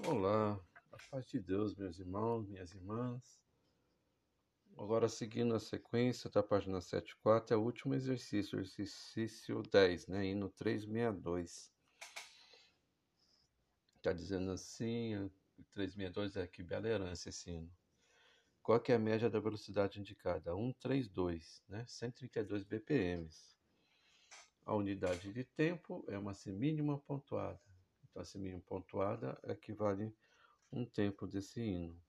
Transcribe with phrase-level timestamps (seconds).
[0.00, 3.40] Olá, a paz de Deus, meus irmãos, minhas irmãs.
[4.76, 10.26] Agora, seguindo a sequência da página 74, é o último exercício, exercício 10, né?
[10.26, 11.72] Hino 362.
[13.96, 15.30] Está dizendo assim,
[15.72, 17.72] 362 é que bela herança esse hino.
[18.64, 20.52] Qual que é a média da velocidade indicada?
[20.52, 21.84] 132, né?
[21.86, 23.28] 132 BPM.
[24.66, 27.73] A unidade de tempo é uma semínima pontuada.
[28.14, 30.16] Então, a semínima pontuada equivale
[30.70, 32.00] um tempo desse hino.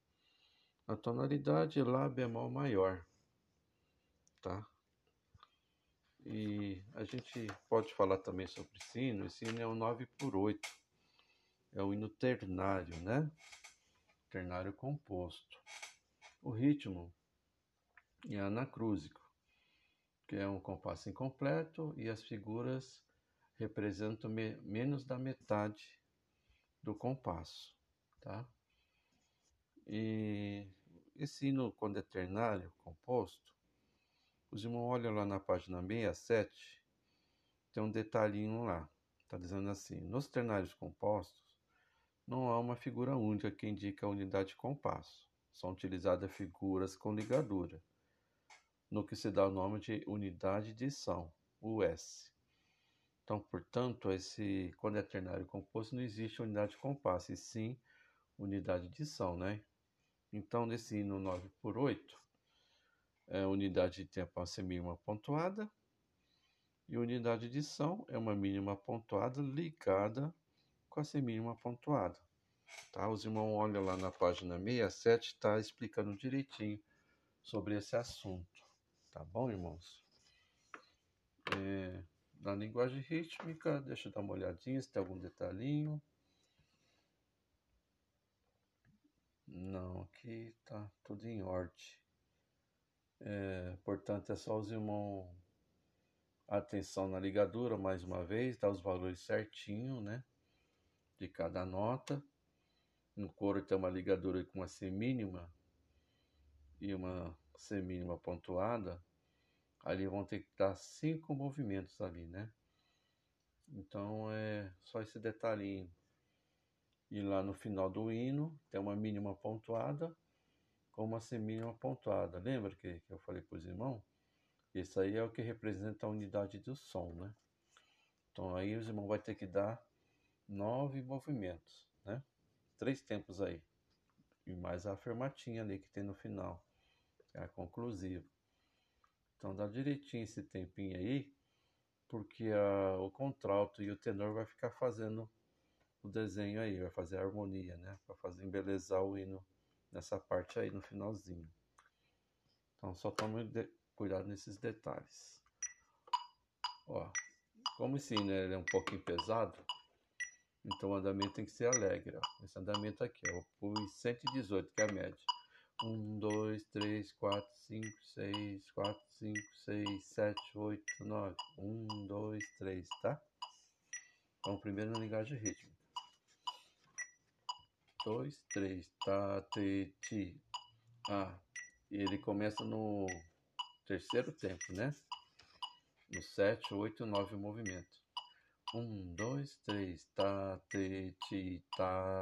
[0.85, 3.03] A tonalidade Lá bemol maior,
[4.39, 4.63] tá?
[6.23, 9.25] E a gente pode falar também sobre esse hino.
[9.25, 10.69] Esse hino é um 9 por 8.
[11.73, 13.31] É o hino ternário, né?
[14.29, 15.59] Ternário composto.
[16.43, 17.11] O ritmo
[18.29, 19.21] é anacrúsico,
[20.27, 23.03] que é um compasso incompleto e as figuras
[23.57, 25.99] representam me menos da metade
[26.83, 27.75] do compasso,
[28.21, 28.47] tá?
[29.87, 30.67] E
[31.15, 33.53] esse hino, quando é ternário, composto,
[34.51, 36.83] os irmãos olham lá na página 67,
[37.73, 38.89] tem um detalhinho lá,
[39.23, 41.43] está dizendo assim, nos ternários compostos,
[42.27, 45.29] não há uma figura única que indica a unidade de compasso.
[45.53, 47.81] São utilizadas figuras com ligadura,
[48.89, 52.34] no que se dá o nome de unidade de som, US.
[53.25, 57.75] Então, portanto, esse, quando é ternário composto, não existe unidade de compasso, e sim
[58.37, 59.63] unidade de som, né?
[60.31, 62.21] Então, nesse hino 9 por 8,
[63.27, 65.67] é, unidade de tempo é uma semínima pontuada
[66.87, 70.31] e unidade de som é uma mínima pontuada ligada
[70.87, 72.19] com a semínima pontuada.
[72.91, 73.09] Tá?
[73.09, 76.79] Os irmãos olham lá na página 67, está explicando direitinho
[77.41, 78.63] sobre esse assunto.
[79.11, 80.05] Tá bom, irmãos?
[81.57, 82.03] É,
[82.45, 85.99] na linguagem rítmica, deixa eu dar uma olhadinha se tem algum detalhinho.
[89.47, 91.99] Não, aqui tá tudo em ordem.
[93.19, 95.27] É, portanto, é só os irmãos
[96.47, 100.23] atenção na ligadura mais uma vez, dar os valores certinho, né?
[101.17, 102.23] De cada nota.
[103.15, 105.51] No coro tem uma ligadura com uma semínima
[106.79, 109.03] e uma semínima pontuada.
[109.85, 112.51] Ali vão ter que dar cinco movimentos ali, né?
[113.67, 115.89] Então é só esse detalhinho.
[117.11, 120.17] E lá no final do hino tem uma mínima pontuada
[120.91, 122.39] com uma semínima pontuada.
[122.39, 124.03] Lembra que, que eu falei para os irmãos?
[124.73, 127.35] Isso aí é o que representa a unidade do som, né?
[128.31, 129.79] Então aí os irmãos vão ter que dar
[130.47, 132.23] nove movimentos, né?
[132.79, 133.63] Três tempos aí.
[134.47, 136.65] E mais a afirmatinha ali que tem no final,
[137.35, 138.34] é a conclusiva.
[139.37, 141.33] Então dá direitinho esse tempinho aí,
[142.07, 145.29] porque a, o contralto e o tenor vai ficar fazendo
[146.01, 147.97] o desenho aí, vai fazer a harmonia, né?
[148.05, 149.45] Para fazer embelezar o hino
[149.91, 151.49] nessa parte aí no finalzinho.
[152.77, 153.49] Então só tome
[153.95, 155.41] cuidado nesses detalhes.
[156.87, 157.11] Ó,
[157.77, 159.57] como esse hino é um pouquinho pesado,
[160.63, 162.17] então o andamento tem que ser alegre.
[162.17, 162.45] Ó.
[162.45, 165.34] Esse andamento aqui, eu pus 118, que é a média.
[165.83, 171.35] 1, 2, 3, 4, 5, 6, 4, 5, 6, 7, 8, 9.
[171.57, 173.21] 1, 2, 3, tá?
[174.39, 175.75] Então, primeiro na linguagem rítmica
[178.05, 180.39] dois, três, tá, te, ti,
[181.09, 181.35] a.
[181.89, 183.07] E ele começa no
[183.87, 184.95] terceiro tempo, né?
[186.11, 188.03] No sete, oito, nove movimentos.
[188.75, 192.21] Um, dois, três, tá, te, ti, tá,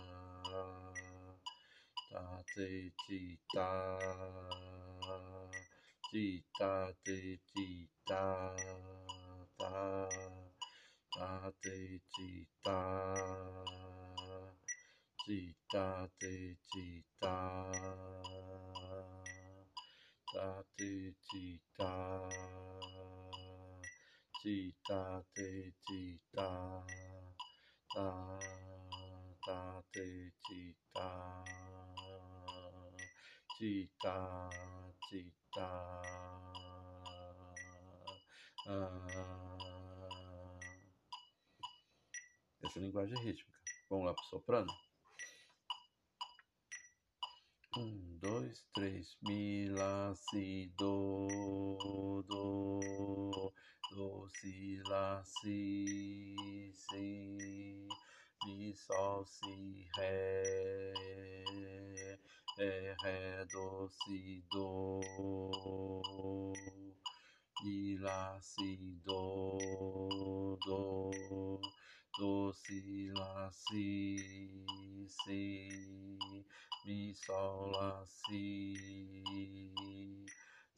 [2.11, 2.25] ta
[2.55, 2.69] te
[3.01, 3.21] chi
[3.53, 3.69] ta
[6.11, 6.27] chi
[6.59, 6.73] ta
[7.05, 7.19] te
[7.53, 7.67] chi
[8.07, 8.25] ta
[9.59, 9.73] ta
[11.15, 11.77] ta te
[12.13, 12.79] chi ta
[15.25, 16.87] chi ta te chi
[17.21, 17.37] ta
[20.33, 20.91] ta te
[21.27, 21.93] chi ta
[24.41, 25.49] chi ta te
[25.85, 26.49] chi ta
[27.93, 28.07] ta
[29.51, 31.43] ta te chi ta
[33.57, 34.49] chi ta
[35.09, 35.69] chi ta
[38.67, 39.41] uh,
[42.63, 43.59] Essa é linguagem rítmica.
[43.89, 44.73] Vamos lá pro soprano.
[47.75, 49.17] Um, dois, três.
[49.23, 53.53] Mi, lá, si, do, do,
[53.91, 57.87] do, si, lá, si, si,
[58.45, 60.93] mi, sol, si, ré,
[62.57, 65.01] ré, ré, do, si, do,
[67.63, 71.11] mi, lá, si, do, do,
[72.17, 74.65] do, si, lá, si,
[75.07, 75.69] si,
[76.85, 78.73] mi, sol, lá, si,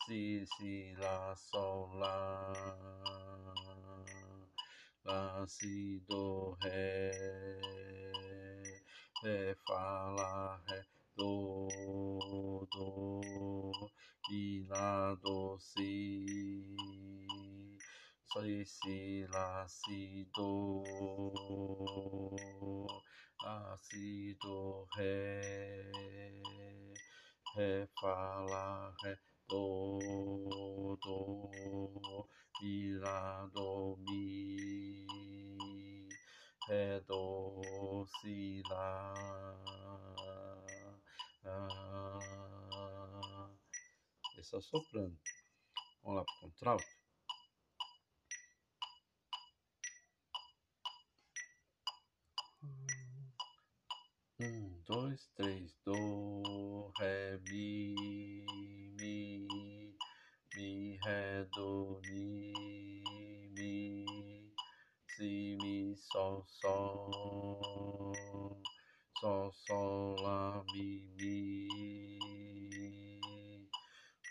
[0.06, 2.54] si, si, lá, sol, lá,
[5.06, 7.12] lá, si, do, ré,
[9.24, 10.86] ré, fá, lá, ré,
[11.18, 13.72] do, do,
[14.30, 16.76] mi, lá, do, si,
[18.26, 20.84] si, si, lá, si, do,
[23.44, 25.92] lá, si, do, ré,
[27.56, 29.18] ré, fá, lá, ré,
[29.54, 32.28] do, do,
[32.60, 35.06] mi, lá, do, mi,
[36.68, 39.14] ré, do, si, lá,
[41.46, 42.20] ah.
[44.40, 45.16] Esse é o soprano.
[46.02, 46.86] Vamos lá para o contralto.
[54.40, 55.76] Um, dois, três.
[55.86, 58.32] Do, ré, mi,
[61.04, 62.54] do, mi,
[63.54, 64.06] mi,
[65.18, 68.16] si, mi, sol, sol,
[69.20, 71.68] sol, sol, lá, mi, mi,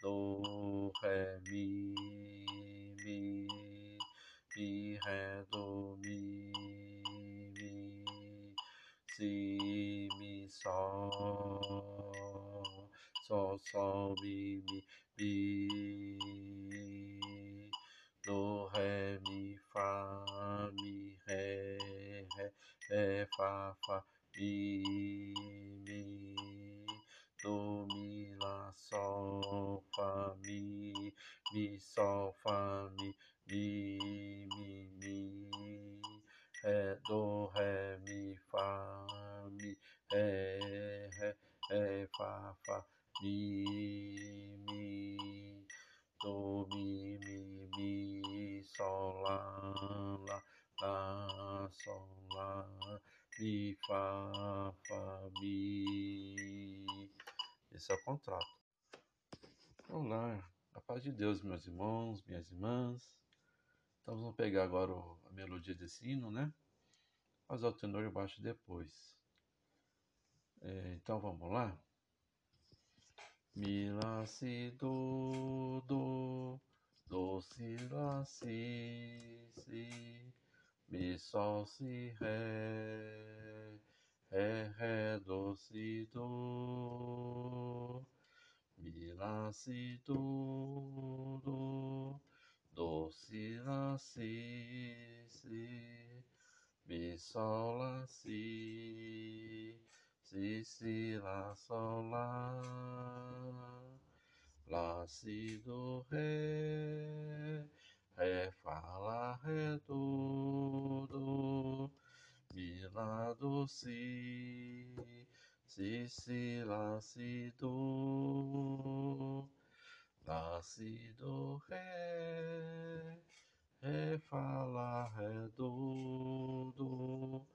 [0.03, 1.95] do, ré, mi,
[3.05, 3.49] mi,
[4.57, 6.53] mi, ré, do, mi,
[7.53, 8.05] mi,
[9.15, 11.11] si, mi, sol,
[13.29, 14.83] sol, sol, mi, mi,
[15.19, 16.12] mi,
[23.37, 24.05] fá, fá,
[24.37, 25.33] mi,
[25.87, 26.87] mi,
[27.43, 30.93] do, mi, lá, sol, fá, mi,
[31.53, 33.15] mi, sol, fá, mi,
[33.47, 34.47] mi,
[35.01, 36.01] mi, mi,
[36.65, 39.07] ré, do, ré, mi, fá,
[39.51, 39.77] mi,
[40.13, 40.59] ré,
[41.21, 41.37] ré,
[41.71, 42.85] ré, fá, mi,
[43.23, 44.02] mi,
[53.93, 57.11] fá, fá, mi.
[57.73, 58.47] Esse é o contrato.
[59.87, 63.15] Olá, a paz de Deus, meus irmãos, minhas irmãs.
[64.01, 64.95] Então vamos pegar agora
[65.27, 66.51] a melodia desse hino, né?
[67.47, 69.15] Fazer o tenor e o baixo depois.
[70.63, 71.79] É, então vamos lá.
[73.55, 76.59] Mi, lá, si, do, do,
[77.05, 80.33] do, si, lá, si, si,
[80.93, 83.81] mi, sol, si, ré,
[84.31, 88.05] ré, ré, do, si, do,
[88.77, 92.21] mi, lá, si, do, do,
[92.75, 96.23] do, si, lá, si, si,
[96.85, 99.75] mi, sol, lá, si,
[100.21, 102.61] si, si, lá, sol, lá,
[104.67, 107.67] lá, si, do, ré,
[108.19, 110.02] ré, fá, lá, ré, do,
[113.63, 114.97] lá, do, si,
[115.67, 119.49] si, si, lá, si, do,
[120.27, 123.19] lá, si, do, ré,
[123.81, 127.47] ré, fá, lá, ré, do, do,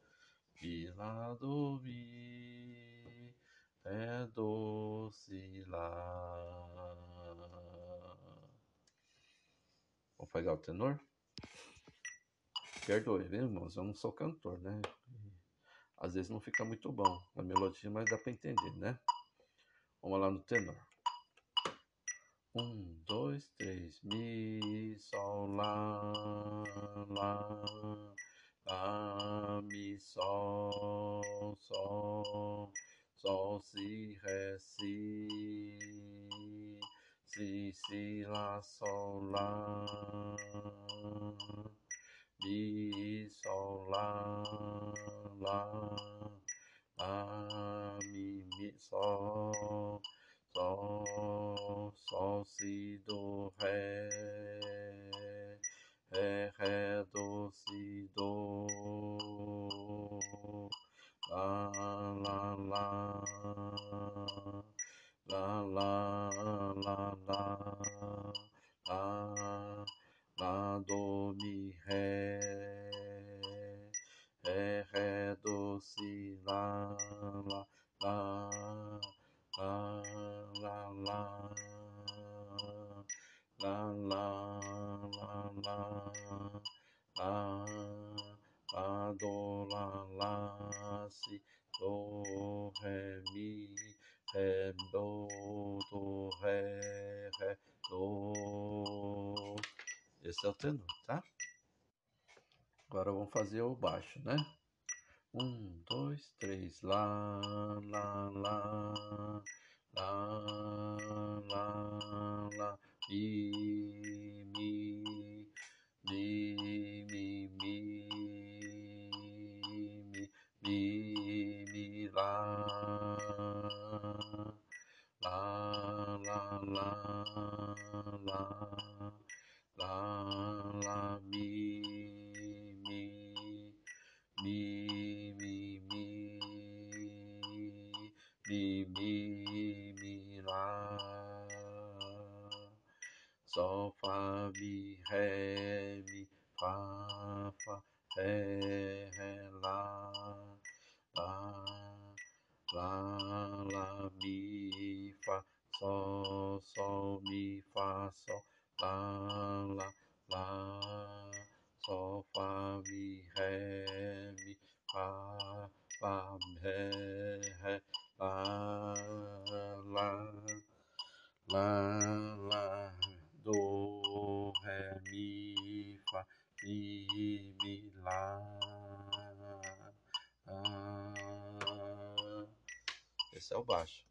[0.62, 3.36] mi, lá, do, mi,
[3.84, 6.64] ré, do, si, lá.
[10.18, 11.00] Vou pegar o tenor?
[12.86, 13.76] Perdoe, viu, irmãos?
[13.76, 14.82] Eu não sou cantor, né?
[15.98, 19.00] Às vezes não fica muito bom a melodia, mas dá para entender, né?
[20.02, 20.78] Vamos lá no tenor.
[22.56, 24.00] Um, dois, três.
[24.04, 26.14] Mi, sol, lá,
[27.10, 28.16] lá,
[28.66, 32.72] lá, mi, sol, sol,
[33.16, 35.80] sol, si, ré, si,
[37.26, 39.86] si, si, lá, sol, lá,
[42.44, 44.44] Di sol, la
[45.42, 45.60] la
[47.00, 50.00] la mi, mi, sol,
[50.54, 53.27] sol, sol, si, do,
[71.38, 72.40] mi, ré,
[74.46, 76.98] ré, ré, do, si, lá,
[77.46, 77.68] lá,
[78.02, 78.50] lá,
[79.58, 80.02] lá,
[80.62, 81.56] lá, lá,
[83.60, 84.60] lá, lá,
[85.22, 86.62] lá, lá,
[87.18, 87.66] lá,
[88.74, 89.88] lá, do, lá,
[90.20, 91.42] lá, si,
[91.80, 93.74] do, ré, mi,
[94.34, 95.28] ré, do,
[95.92, 96.80] do, ré,
[100.38, 101.24] Esse tenor, tá?
[102.88, 104.36] Agora vamos fazer o baixo, né?
[105.34, 107.42] Um, dois, três, lá,
[107.86, 108.94] lá, lá,
[109.96, 110.14] lá,
[111.50, 112.80] lá, lá,
[113.10, 113.52] mi,
[114.56, 115.04] mi,
[116.06, 117.90] mi, mi, mi, mi,
[120.62, 122.68] mi, mi, lá,
[125.24, 127.26] lá, lá, lá,
[128.24, 128.77] lá,
[139.18, 140.98] 咪咪啦，
[143.48, 147.84] 嗦发咪嘿咪发发
[148.16, 148.24] 嘿
[149.12, 149.20] 嘿
[149.62, 150.12] 啦
[151.16, 151.22] 啦
[152.76, 152.78] 啦
[153.74, 155.28] 啦咪发
[155.80, 155.82] 嗦
[156.62, 158.22] 嗦咪发嗦
[158.82, 158.86] 啦
[159.78, 159.80] 啦
[160.28, 160.36] 啦，
[161.82, 162.90] 嗦发咪
[163.36, 163.38] 嘿
[164.36, 164.58] 咪
[164.94, 164.94] 发
[166.00, 166.66] 发嘿
[167.64, 167.82] 嘿
[168.18, 168.87] 发。
[171.58, 172.94] Lá, lá,
[173.44, 176.26] do, ré, mi, fá,
[176.64, 178.42] mi, mi, lá.
[183.34, 184.07] Esse é o baixo.